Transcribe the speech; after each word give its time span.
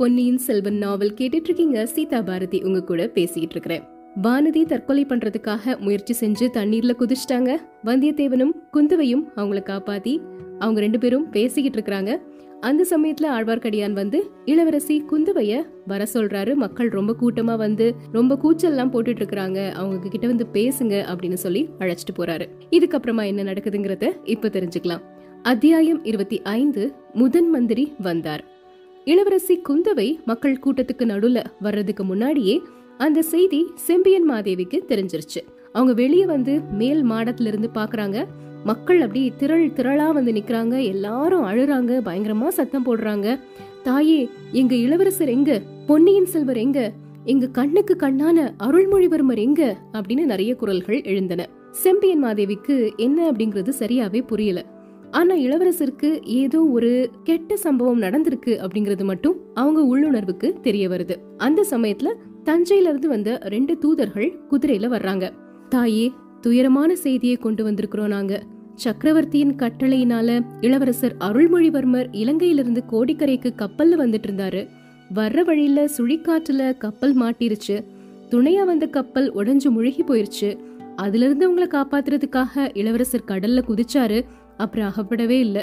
பொன்னியின் 0.00 0.38
செல்வன் 0.38 0.78
நாவல் 0.78 1.14
கேட்டுட்டு 1.14 1.42
இருக்கீங்க 1.42 1.86
சீதா 1.86 2.22
பாரதி 2.22 2.62
உங்க 2.62 2.82
கூட 2.82 3.06
பேசிட்டு 3.14 3.48
இருக்கிறேன் 3.50 3.82
வானதி 4.22 4.66
தற்கொலை 4.66 5.04
பண்றதுக்காக 5.04 5.78
முயற்சி 5.78 6.26
செஞ்சு 6.26 6.48
தண்ணீர்ல 6.52 6.90
குதிச்சிட்டாங்க. 6.98 7.56
வந்தியத்தேவனும் 7.84 8.50
குந்தவையும் 8.72 9.28
அவங்கள 9.36 9.62
காப்பாத்தி 9.62 10.18
அவங்க 10.58 10.80
ரெண்டு 10.80 10.98
பேரும் 10.98 11.30
பேசிக்கிட்டு 11.30 11.80
இருக்கிறாங்க 11.80 12.20
அந்த 12.60 12.86
சமயத்துல 12.90 13.24
ஆழ்வார்க்கடியான் 13.24 13.92
வந்து 13.92 14.30
இளவரசி 14.44 15.04
குந்தவைய 15.10 15.62
வர 15.86 16.06
சொல்றாரு. 16.14 16.54
மக்கள் 16.54 16.88
ரொம்ப 16.88 17.16
கூட்டமா 17.20 17.56
வந்து 17.56 17.94
ரொம்ப 18.12 18.38
கூச்சல்லாம் 18.42 18.92
போட்டுட்டு 18.92 19.20
இருக்கிறாங்க 19.20 19.70
அவங்க 19.70 20.08
கிட்ட 20.08 20.26
வந்து 20.26 20.46
பேசுங்க 20.52 21.04
அப்படின்னு 21.12 21.34
சொல்லி 21.34 21.68
அழைச்சிட்டு 21.78 22.18
போறாரு. 22.18 22.48
இதுக்கப்புறமா 22.70 23.26
என்ன 23.26 23.42
நடக்குதுங்கிறத 23.42 24.16
இப்ப 24.24 24.48
தெரிஞ்சுக்கலாம். 24.48 25.00
அத்தியாயம் 25.42 26.04
இருபத்தி 26.04 26.42
ஐந்து 26.42 26.94
முதன் 27.12 27.50
மந்திரி 27.50 27.92
வந்தார். 27.98 28.58
இளவரசி 29.04 29.62
குந்தவை 29.68 30.24
மக்கள் 30.24 30.60
கூட்டத்துக்கு 30.64 31.04
நடுவுல 31.04 31.44
வர்றதுக்கு 31.60 32.04
முன்னாடியே 32.04 32.62
அந்த 32.98 33.22
செய்தி 33.22 33.66
செம்பியன் 33.74 34.30
மாதேவிக்கு 34.30 34.80
தெரிஞ்சிருச்சு. 34.88 35.40
அவங்க 35.72 35.92
வெளியே 35.92 36.26
வந்து 36.26 36.60
மேல் 36.60 37.04
மாடத்துல 37.04 37.46
இருந்து 37.46 37.70
பாக்குறாங்க. 37.74 38.24
மக்கள் 38.64 39.00
அப்படி 39.00 39.32
திரள் 39.36 39.68
திரளா 39.68 40.12
வந்து 40.12 40.32
நிக்கிறாங்க. 40.32 40.84
எல்லாரும் 40.84 41.44
அழுறாங்க. 41.44 41.90
பயங்கரமா 41.90 42.48
சத்தம் 42.48 42.86
போடுறாங்க. 42.86 43.40
தாயே 43.82 44.28
எங்க 44.52 44.74
இளவரசர் 44.74 45.28
எங்க? 45.28 45.62
பொன்னியின் 45.86 46.26
செல்வர் 46.26 46.56
எங்க? 46.56 46.92
எங்க 47.24 47.46
கண்ணுக்கு 47.46 47.96
கண்ணான 48.00 48.54
அருள்மொழிவர்மர் 48.58 49.38
எங்க? 49.38 49.76
அப்படின்னு 49.92 50.24
நிறைய 50.24 50.54
குரல்கள் 50.54 51.02
எழுந்தன. 51.02 51.48
செம்பியன் 51.70 52.24
மாதேவிக்கு 52.24 52.96
என்ன 52.96 53.32
அப்படிங்கிறது 53.32 53.72
சரியாவே 53.78 54.26
புரியல. 54.26 54.64
ஆனா 55.10 55.34
இளவரசருக்கு 55.34 56.24
ஏதோ 56.24 56.64
ஒரு 56.64 57.10
கெட்ட 57.24 57.56
சம்பவம் 57.56 58.02
நடந்திருக்கு 58.02 58.58
அப்படிங்கறது 58.58 59.04
மட்டும் 59.04 59.36
அவங்க 59.54 59.80
உள்ளுணர்வுக்கு 59.82 60.60
தெரிய 60.60 60.88
வருது. 60.88 61.16
அந்த 61.36 61.66
சமயத்துல 61.70 62.12
தஞ்சையில 62.44 62.82
இருந்து 62.82 63.08
வந்த 63.08 63.38
ரெண்டு 63.42 63.78
தூதர்கள் 63.78 64.38
குதிரையில 64.50 64.88
வர்றாங்க. 64.88 65.30
தாயே 65.68 66.12
துயரமான 66.40 66.96
செய்தியை 66.96 67.36
கொண்டு 67.36 67.70
வந்திருக்கிறோம் 67.70 68.06
நாங்க. 68.06 68.42
சக்கரவர்த்தியின் 68.74 69.54
கட்டளையினால 69.54 70.40
இளவரசர் 70.60 71.16
அருள்மொழிவர்மர் 71.20 72.06
இலங்கையிலிருந்து 72.12 72.82
கோடிக்கரைக்கு 72.92 73.50
கப்பல்ல 73.58 73.96
வந்துட்டு 73.96 74.28
இருந்தாரு 74.28 74.68
வர்ற 75.14 75.44
வழியில 75.44 75.84
சுழிக்காற்றுல 75.96 76.76
கப்பல் 76.76 77.16
மாட்டிருச்சு. 77.16 77.84
துணையா 78.30 78.64
வந்த 78.64 78.86
கப்பல் 78.86 79.34
உடைஞ்சு 79.34 79.70
முழுகி 79.70 80.02
போயிருச்சு. 80.02 80.58
அதுல 80.96 81.24
இருந்து 81.24 81.44
அவங்கள 81.48 81.68
காப்பாத்துறதுக்காக 81.68 82.70
இளவரசர் 82.74 83.28
கடல்ல 83.28 83.62
குதிச்சாரு. 83.68 84.24
அப்புறம் 84.60 84.86
அகப்படவே 84.86 85.38
இல்ல. 85.38 85.58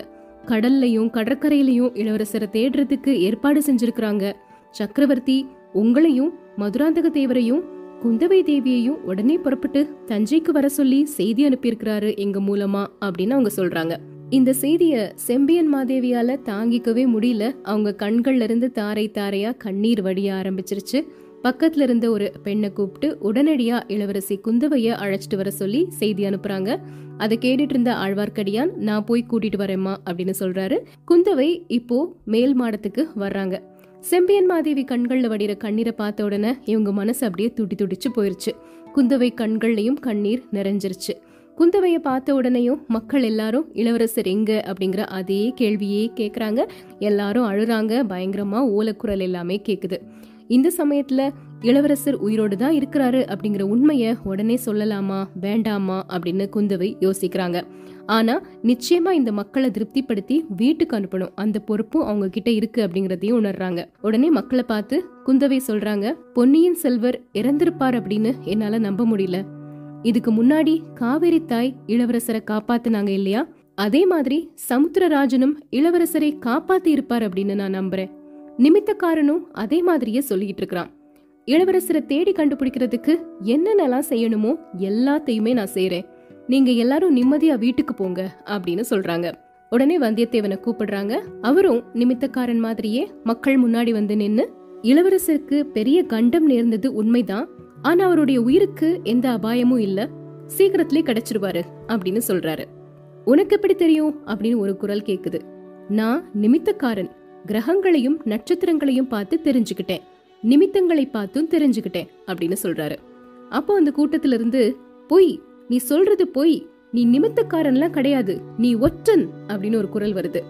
கடல்லையும் 0.46 1.10
கடற்கரையிலையும் 1.12 1.92
இளவரசரை 1.94 2.48
தேடுறதுக்கு 2.52 3.10
ஏற்பாடு 3.10 3.62
செஞ்சிருக்கிறாங்க. 3.62 4.34
சக்கரவர்த்தி 4.72 5.48
உங்களையும் 5.74 6.30
மதுராந்தக 6.58 7.10
தேவரையும் 7.14 7.64
குந்தவை 8.04 8.40
தேவியையும் 8.44 9.02
உடனே 9.04 9.38
புறப்பட்டு 9.38 9.82
தஞ்சைக்கு 10.08 10.52
வர 10.52 10.70
சொல்லி 10.70 11.06
செய்தி 11.06 11.48
அனுப்பியிருக்கிறாரு 11.50 12.18
எங்க 12.18 12.40
மூலமா 12.40 12.86
அப்படின்னு 13.06 13.30
அவங்க 13.30 13.50
சொல்றாங்க. 13.58 13.96
இந்த 14.30 14.54
செய்திய 14.62 15.12
செம்பியன் 15.16 15.76
மாதேவியால 15.76 16.38
தாங்கிக்கவே 16.46 17.04
முடியல. 17.16 17.56
அவங்க 17.64 17.96
கண்கள்ல 17.98 18.42
இருந்து 18.42 18.72
தாரை 18.72 19.12
தாரையா 19.14 19.58
கண்ணீர் 19.58 20.02
வடிய 20.02 20.34
ஆரம்பிச்சிருச்சு. 20.34 21.00
பக்கத்துல 21.44 21.82
இருந்த 21.82 22.12
ஒரு 22.12 22.32
பெண்ணை 22.44 22.70
கூப்பிட்டு 22.74 23.18
உடனடியா 23.24 23.80
இளவரசி 23.88 24.40
குந்தவைய 24.44 24.90
அழைச்சிட்டு 25.04 25.36
வர 25.36 25.52
சொல்லி 25.52 25.86
செய்தி 25.90 26.24
அனுப்புறாங்க. 26.24 26.78
அதை 27.18 27.38
கேட்டுட்டு 27.42 27.60
இருந்த 27.60 27.94
ஆழ்வார்க்கடியான் 27.94 28.74
நான் 28.74 29.04
போய் 29.04 29.26
கூட்டிட்டு 29.30 29.58
வரேம்மா 29.58 29.96
அப்படின்னு 30.06 30.34
சொல்றாரு. 30.40 30.78
குந்தவை 31.12 31.64
இப்போ 31.68 32.16
மேல் 32.26 32.62
மாடத்துக்கு 32.62 33.08
வர்றாங்க. 33.20 33.60
செம்பியன் 34.00 34.46
மாதேவி 34.46 34.84
கண்கள்ல 34.84 35.28
வடிகிற 35.28 35.58
கண்ணீரை 35.58 35.92
பார்த்த 35.92 36.24
உடனே 36.24 36.54
இவங்க 36.66 36.92
மனசு 36.92 37.26
அப்படியே 37.26 37.54
துடி 37.54 37.76
துடிச்சு 37.76 38.18
போயிருச்சு. 38.18 38.52
குந்தவை 38.96 39.30
கண்கள்லையும் 39.36 40.00
கண்ணீர் 40.00 40.44
நிறைஞ்சிருச்சு. 40.54 41.14
குந்தவைய 41.58 41.96
பார்த்த 41.96 42.34
உடனேயும் 42.34 42.86
மக்கள் 42.88 43.24
எல்லாரும் 43.24 43.74
இளவரசர் 43.74 44.28
எங்க? 44.28 44.64
அப்படிங்கிற 44.66 44.98
அதே 44.98 45.54
கேள்வியே 45.58 46.10
கேக்குறாங்க. 46.16 46.68
எல்லாரும் 47.00 47.52
அழுறாங்க. 47.52 48.04
பயங்கரமா 48.10 48.70
ஓலக்குரல் 48.78 49.20
எல்லாமே 49.20 49.62
கேக்குது. 49.70 49.98
இந்த 50.48 50.72
சமயத்துல 50.78 51.30
இளவரசர் 51.62 52.16
உயிரோடு 52.16 52.58
தான் 52.58 52.74
இருக்கிறாரு 52.74 53.36
அப்படிங்கிற 53.36 53.64
உண்மைய 53.64 54.18
உடனே 54.24 54.60
சொல்லலாமா 54.66 55.28
வேண்டாமா 55.40 56.06
அப்படின்னு 56.10 56.50
குந்தவை 56.56 56.96
யோசிக்கிறாங்க. 57.00 57.62
ஆனா 58.06 58.42
நிச்சயமா 58.64 59.12
இந்த 59.12 59.32
மக்களை 59.32 59.70
திருப்திப்படுத்தி 59.70 60.46
வீட்டுக்கு 60.56 60.98
அனுப்பணும். 60.98 61.30
அந்த 61.36 61.60
பொறுப்பும் 61.60 62.02
அவங்க 62.02 62.30
கிட்ட 62.30 62.52
இருக்கு 62.52 62.88
அப்படிங்கறதையும் 62.88 63.40
உணர்றாங்க. 63.42 63.86
உடனே 64.02 64.30
மக்களை 64.30 64.64
பார்த்து 64.68 65.06
குந்தவை 65.26 65.60
சொல்றாங்க 65.68 66.14
பொன்னியின் 66.34 66.76
செல்வர் 66.76 67.22
இறந்திருப்பார் 67.34 67.98
அப்படின்னு 68.00 68.44
என்னால 68.44 68.78
நம்ப 68.78 69.06
முடியல. 69.06 69.46
இதுக்கு 70.02 70.32
முன்னாடி 70.32 70.80
காவேரி 70.94 71.46
தாய் 71.46 71.76
இளவரசரை 71.88 72.44
காப்பாத்துனாங்க 72.52 73.10
இல்லையா? 73.10 73.48
அதே 73.76 74.06
மாதிரி 74.06 74.52
சமுத்திரராஜனும் 74.70 75.56
இளவரசரை 75.72 76.38
காப்பாத்தி 76.46 76.88
இருப்பார் 76.88 77.30
அப்படின்னு 77.30 77.56
நான் 77.56 77.74
நம்புறேன். 77.74 78.12
நிமித்தக்காரனும் 78.58 79.42
அதே 79.52 79.82
மாதிரியே 79.82 80.22
சொல்லிட்டு 80.22 80.58
இருக்கிறான். 80.58 80.96
இளவரசரை 81.52 82.06
தேடி 82.06 82.32
கண்டுபிடிக்கிறதுக்கு 82.32 83.18
என்னென்னலாம் 83.44 84.04
செய்யணுமோ 84.10 84.60
எல்லாத்தையுமே 84.80 85.54
நான் 85.54 85.68
செய்யறேன் 85.74 86.06
நீங்க 86.48 86.72
எல்லாரும் 86.72 87.16
நிம்மதியா 87.16 87.58
வீட்டுக்கு 87.58 87.94
போங்க 87.94 88.44
அப்படின்னு 88.46 88.84
சொல்றாங்க. 88.90 89.34
உடனே 89.70 90.00
வந்தியத்தேவனை 90.00 90.60
கூப்பிடுறாங்க. 90.60 91.20
அவரும் 91.42 91.84
நிமித்தக்காரன் 91.94 92.58
மாதிரியே 92.58 93.12
மக்கள் 93.24 93.62
முன்னாடி 93.62 93.92
வந்து 93.92 94.16
நின்னு 94.16 94.50
இளவரசருக்கு 94.82 95.64
பெரிய 95.64 96.04
கண்டம் 96.04 96.46
நேர்ந்தது 96.46 96.94
உண்மைதான். 96.94 97.48
ஆனா 97.82 98.06
அவருடைய 98.06 98.42
உயிருக்கு 98.42 99.00
எந்த 99.04 99.30
அபாயமும் 99.30 99.80
இல்ல. 99.80 100.10
சீக்கிரத்திலே 100.48 101.02
கிடைச்சிருவாரு 101.02 101.62
அப்படின்னு 101.88 102.22
சொல்றாரு. 102.28 102.66
உனக்கு 103.26 103.56
எப்படி 103.56 103.76
தெரியும்? 103.76 104.20
அப்படின்னு 104.26 104.58
ஒரு 104.58 104.78
குரல் 104.78 105.04
கேக்குது. 105.06 105.42
நான் 105.90 106.30
நிமித்தக்காரன். 106.42 107.10
கிரகங்களையும் 107.48 108.18
நட்சத்திரங்களையும் 108.24 109.08
பார்த்து 109.08 109.40
தெரிஞ்சுக்கிட்டேன். 109.44 110.02
நிமித்தங்களை 110.42 111.06
பார்த்தும் 111.06 111.50
தெரிஞ்சுக்கிட்டேன் 111.50 112.08
அப்படின்னு 112.28 112.56
சொல்றாரு. 112.64 112.96
அப்போ 113.50 113.76
அந்த 113.76 113.94
கூட்டத்துல 113.98 114.34
இருந்து 114.34 114.76
பொய் 115.08 115.42
நீ 115.68 115.78
சொல்றது 115.78 116.28
பொய் 116.28 116.68
நீ 116.92 117.08
நிமித்தக்காரன்லாம் 117.08 117.90
கிடையாது 117.90 118.42
நீ 118.58 118.74
ஒற்றன் 118.74 119.30
அப்படின்னு 119.48 119.76
ஒரு 119.76 119.90
குரல் 119.90 120.14
வருது. 120.14 120.42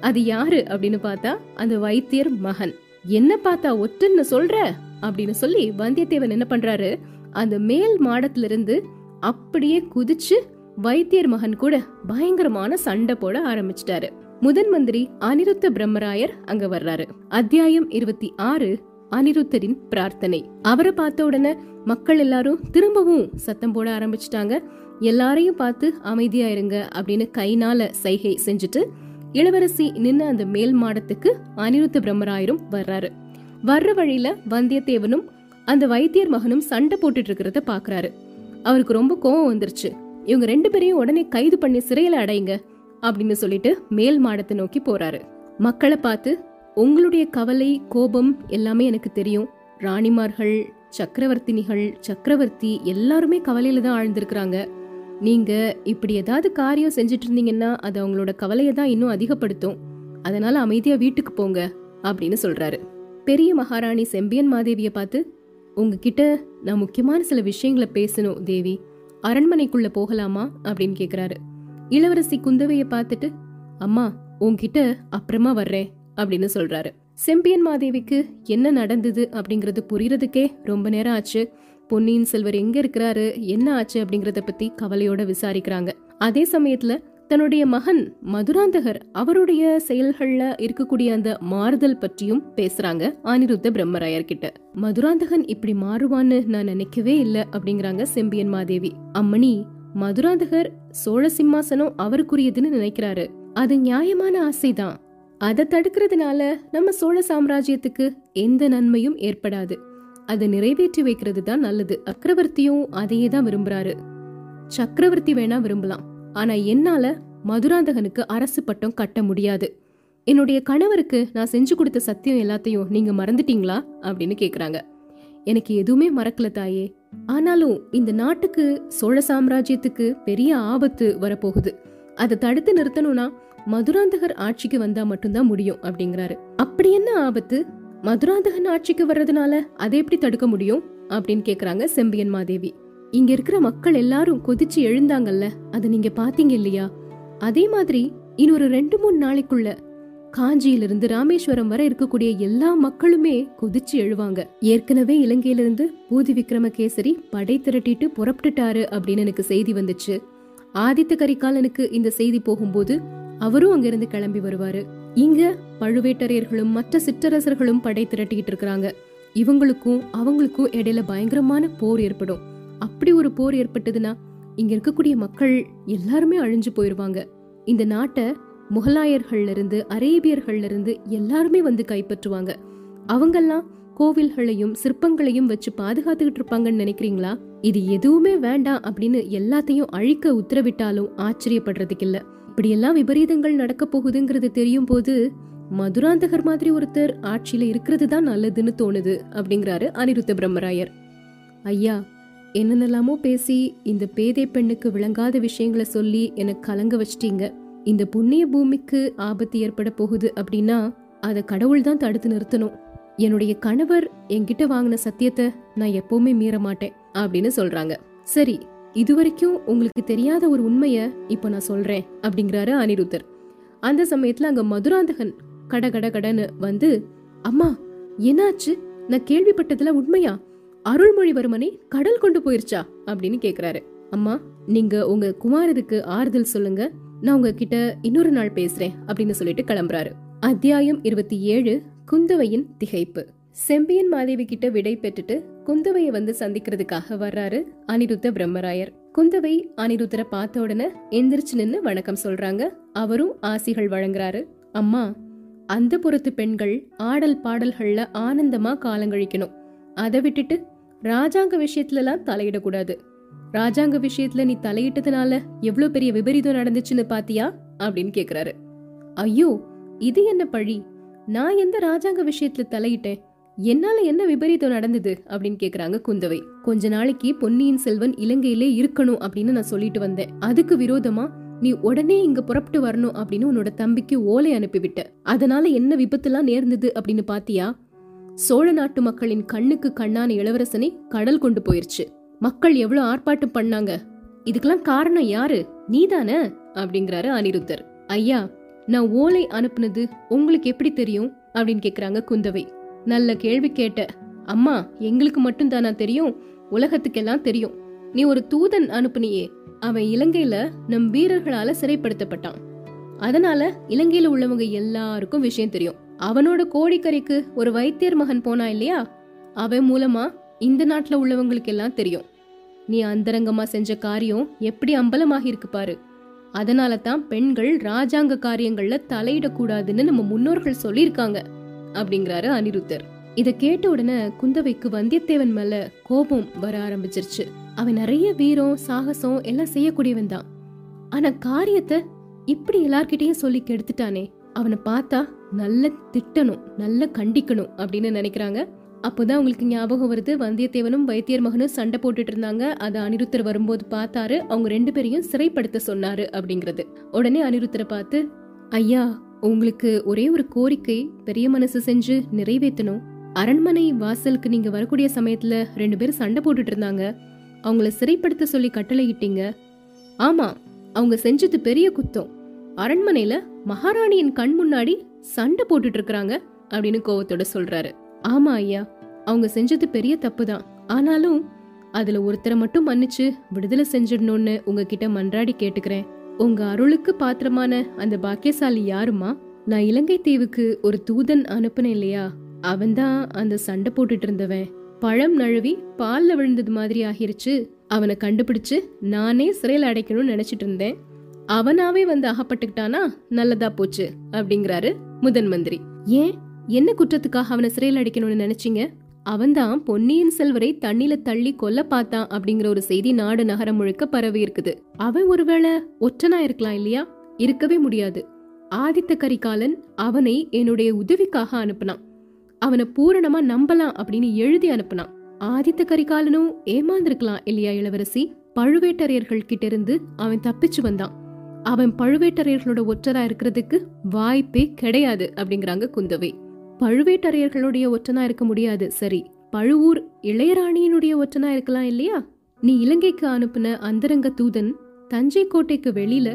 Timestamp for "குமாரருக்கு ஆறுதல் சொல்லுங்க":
235.44-236.90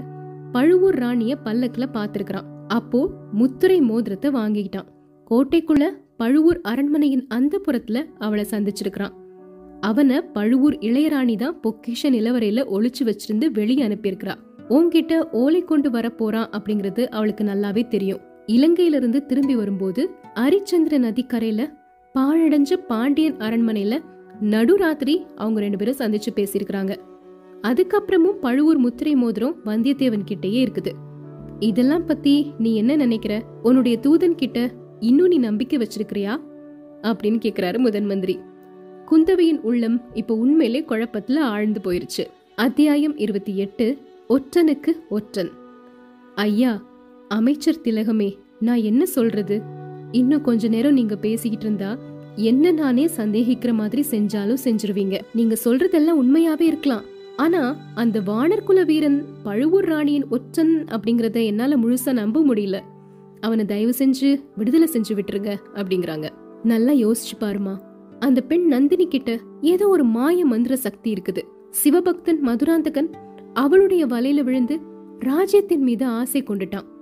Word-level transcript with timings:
பழுவூர் 0.51 0.96
ராணிய 0.96 1.34
பல்லக்குல 1.46 1.86
பாத்திருக்கிறான் 1.92 2.48
அப்போ 2.68 3.01
முத்துரை 3.39 3.80
மோதிரத்தை 3.82 4.30
வாங்கிக்கிட்டான். 4.32 4.88
கோட்டைக்குள்ள 5.32 5.86
பழுவூர் 6.18 6.60
அரண்மனையின் 6.62 7.25
அந்த 7.27 7.62
புறத்துல 7.66 7.98
அவளை 8.20 8.46
சந்திச்சிருக்கிறான். 8.51 9.16
அவனை 9.82 10.22
பழுவூர் 10.22 10.77
இளையராணி 10.89 11.36
தான் 11.38 11.60
பொக்கிஷ 11.63 12.12
நிலவரையில 12.16 12.63
ஒளிச்சு 12.75 13.04
வச்சிருந்து 13.10 13.48
வெளியே 13.51 13.84
அனுப்பியிருக்கிறா. 13.88 14.36
உன்கிட்ட 14.70 15.13
ஓலை 15.32 15.62
கொண்டு 15.63 15.89
வர 15.89 16.10
போறான் 16.10 16.50
அப்படிங்கிறது 16.50 17.06
அவளுக்கு 17.08 17.44
நல்லாவே 17.44 17.88
தெரியும். 17.88 18.24
இலங்கையில 18.48 18.96
இருந்து 18.96 19.25
திரும்பி 19.25 19.56
வரும்போது 19.56 20.10
அரிச்சந்திர 20.36 20.98
நதிக்கரையில 20.98 21.74
பாழடைஞ்ச 22.13 22.74
பாண்டியன் 22.74 23.38
அரண்மனையில 23.38 24.00
நடுராத்திரி 24.42 25.25
அவங்க 25.36 25.60
ரெண்டு 25.60 25.77
பேரும் 25.77 25.96
சந்திச்சு 25.98 26.27
பேசியிருக்கிறாங்க. 26.36 26.96
அதுக்கப்புறமும் 27.62 28.32
பழுவூர் 28.32 28.77
முத்திரை 28.77 29.16
மோதிரம் 29.16 29.56
வந்தியத்தேவன் 29.66 30.25
கிட்டயே 30.32 30.68
இருக்குது. 30.68 30.92
இதெல்லாம் 31.60 32.06
பத்தி 32.06 32.51
நீ 32.58 32.75
என்ன 32.75 32.96
நினைக்கிற? 32.96 33.44
உன்னுடைய 33.63 33.98
தூதன் 34.01 34.36
கிட்ட 34.36 34.72
இன்னும் 35.00 35.27
நீ 35.27 35.38
நம்பிக்கை 35.38 35.80
வச்சிருக்கிறியா? 35.80 36.38
அப்படின்னு 37.01 37.39
கேக்குறாரு 37.39 37.77
முதன் 37.77 38.06
மந்திரி. 38.06 38.39
குந்தவையின் 39.12 39.62
உள்ளம் 39.62 40.01
இப்ப 40.13 40.34
உண்மையிலே 40.34 40.86
குழப்பத்துல 40.88 41.38
ஆழ்ந்து 41.38 41.80
போயிருச்சு. 41.84 42.25
அத்தியாயம் 42.56 43.18
இருபத்தி 43.18 43.58
எட்டு 43.58 43.98
ஒற்றனுக்கு 44.30 44.92
ஒற்றன். 45.10 45.50
ஐயா 46.36 46.82
அமைச்சர் 47.28 47.82
திலகமே 47.84 48.38
நான் 48.60 48.82
என்ன 48.82 49.06
சொல்றது? 49.06 49.62
இன்னும் 50.12 50.42
கொஞ்ச 50.42 50.68
நேரம் 50.68 50.94
நீங்க 50.94 51.16
பேசிக்கிட்டு 51.16 51.66
இருந்தா 51.66 51.98
என்ன 52.36 52.72
நானே 52.72 53.06
சந்தேகிக்கிற 53.06 53.74
மாதிரி 53.74 54.04
செஞ்சாலும் 54.10 54.58
செஞ்சிருவீங்க. 54.64 55.20
நீங்க 55.34 55.58
சொல்றதெல்லாம் 55.66 56.22
உண்மையாவே 56.24 56.62
இருக்கலாம். 56.62 57.04
ஆனா 57.36 57.76
அந்த 57.96 58.20
வானர்குல 58.20 58.86
வீரன் 58.86 59.26
பழுவூர் 59.44 59.86
ராணியின் 59.86 60.28
ஒற்றன் 60.28 60.86
அப்படிங்கறத 60.92 61.46
என்னால 61.46 61.76
முழுசா 61.76 62.12
நம்ப 62.12 62.42
முடியல. 62.42 62.80
அவனை 63.40 63.66
தயவு 63.66 63.94
செஞ்சு 63.98 64.44
விடுதலை 64.56 64.88
செஞ்சு 64.94 65.14
விட்டுருங்க 65.14 65.56
அப்படிங்கிறாங்க. 65.74 66.30
நல்லா 66.64 66.92
யோசிச்சு 66.92 67.36
பாருமா. 67.40 67.78
அந்த 68.20 68.42
பெண் 68.42 68.66
நந்தினி 68.66 69.08
கிட்ட 69.08 69.40
ஏதோ 69.62 69.88
ஒரு 69.88 70.04
மாய 70.04 70.46
மந்திர 70.46 70.76
சக்தி 70.76 71.14
இருக்குது. 71.14 71.42
சிவபக்தன் 71.84 72.40
மதுராந்தகன் 72.40 73.10
அவளுடைய 73.54 74.06
வலையில 74.06 74.44
விழுந்து 74.44 74.80
ராஜ்யத்தின் 75.20 75.82
மீது 75.82 76.06
ஆசை 76.06 76.44
கொண்டுட்டான். 76.44 76.96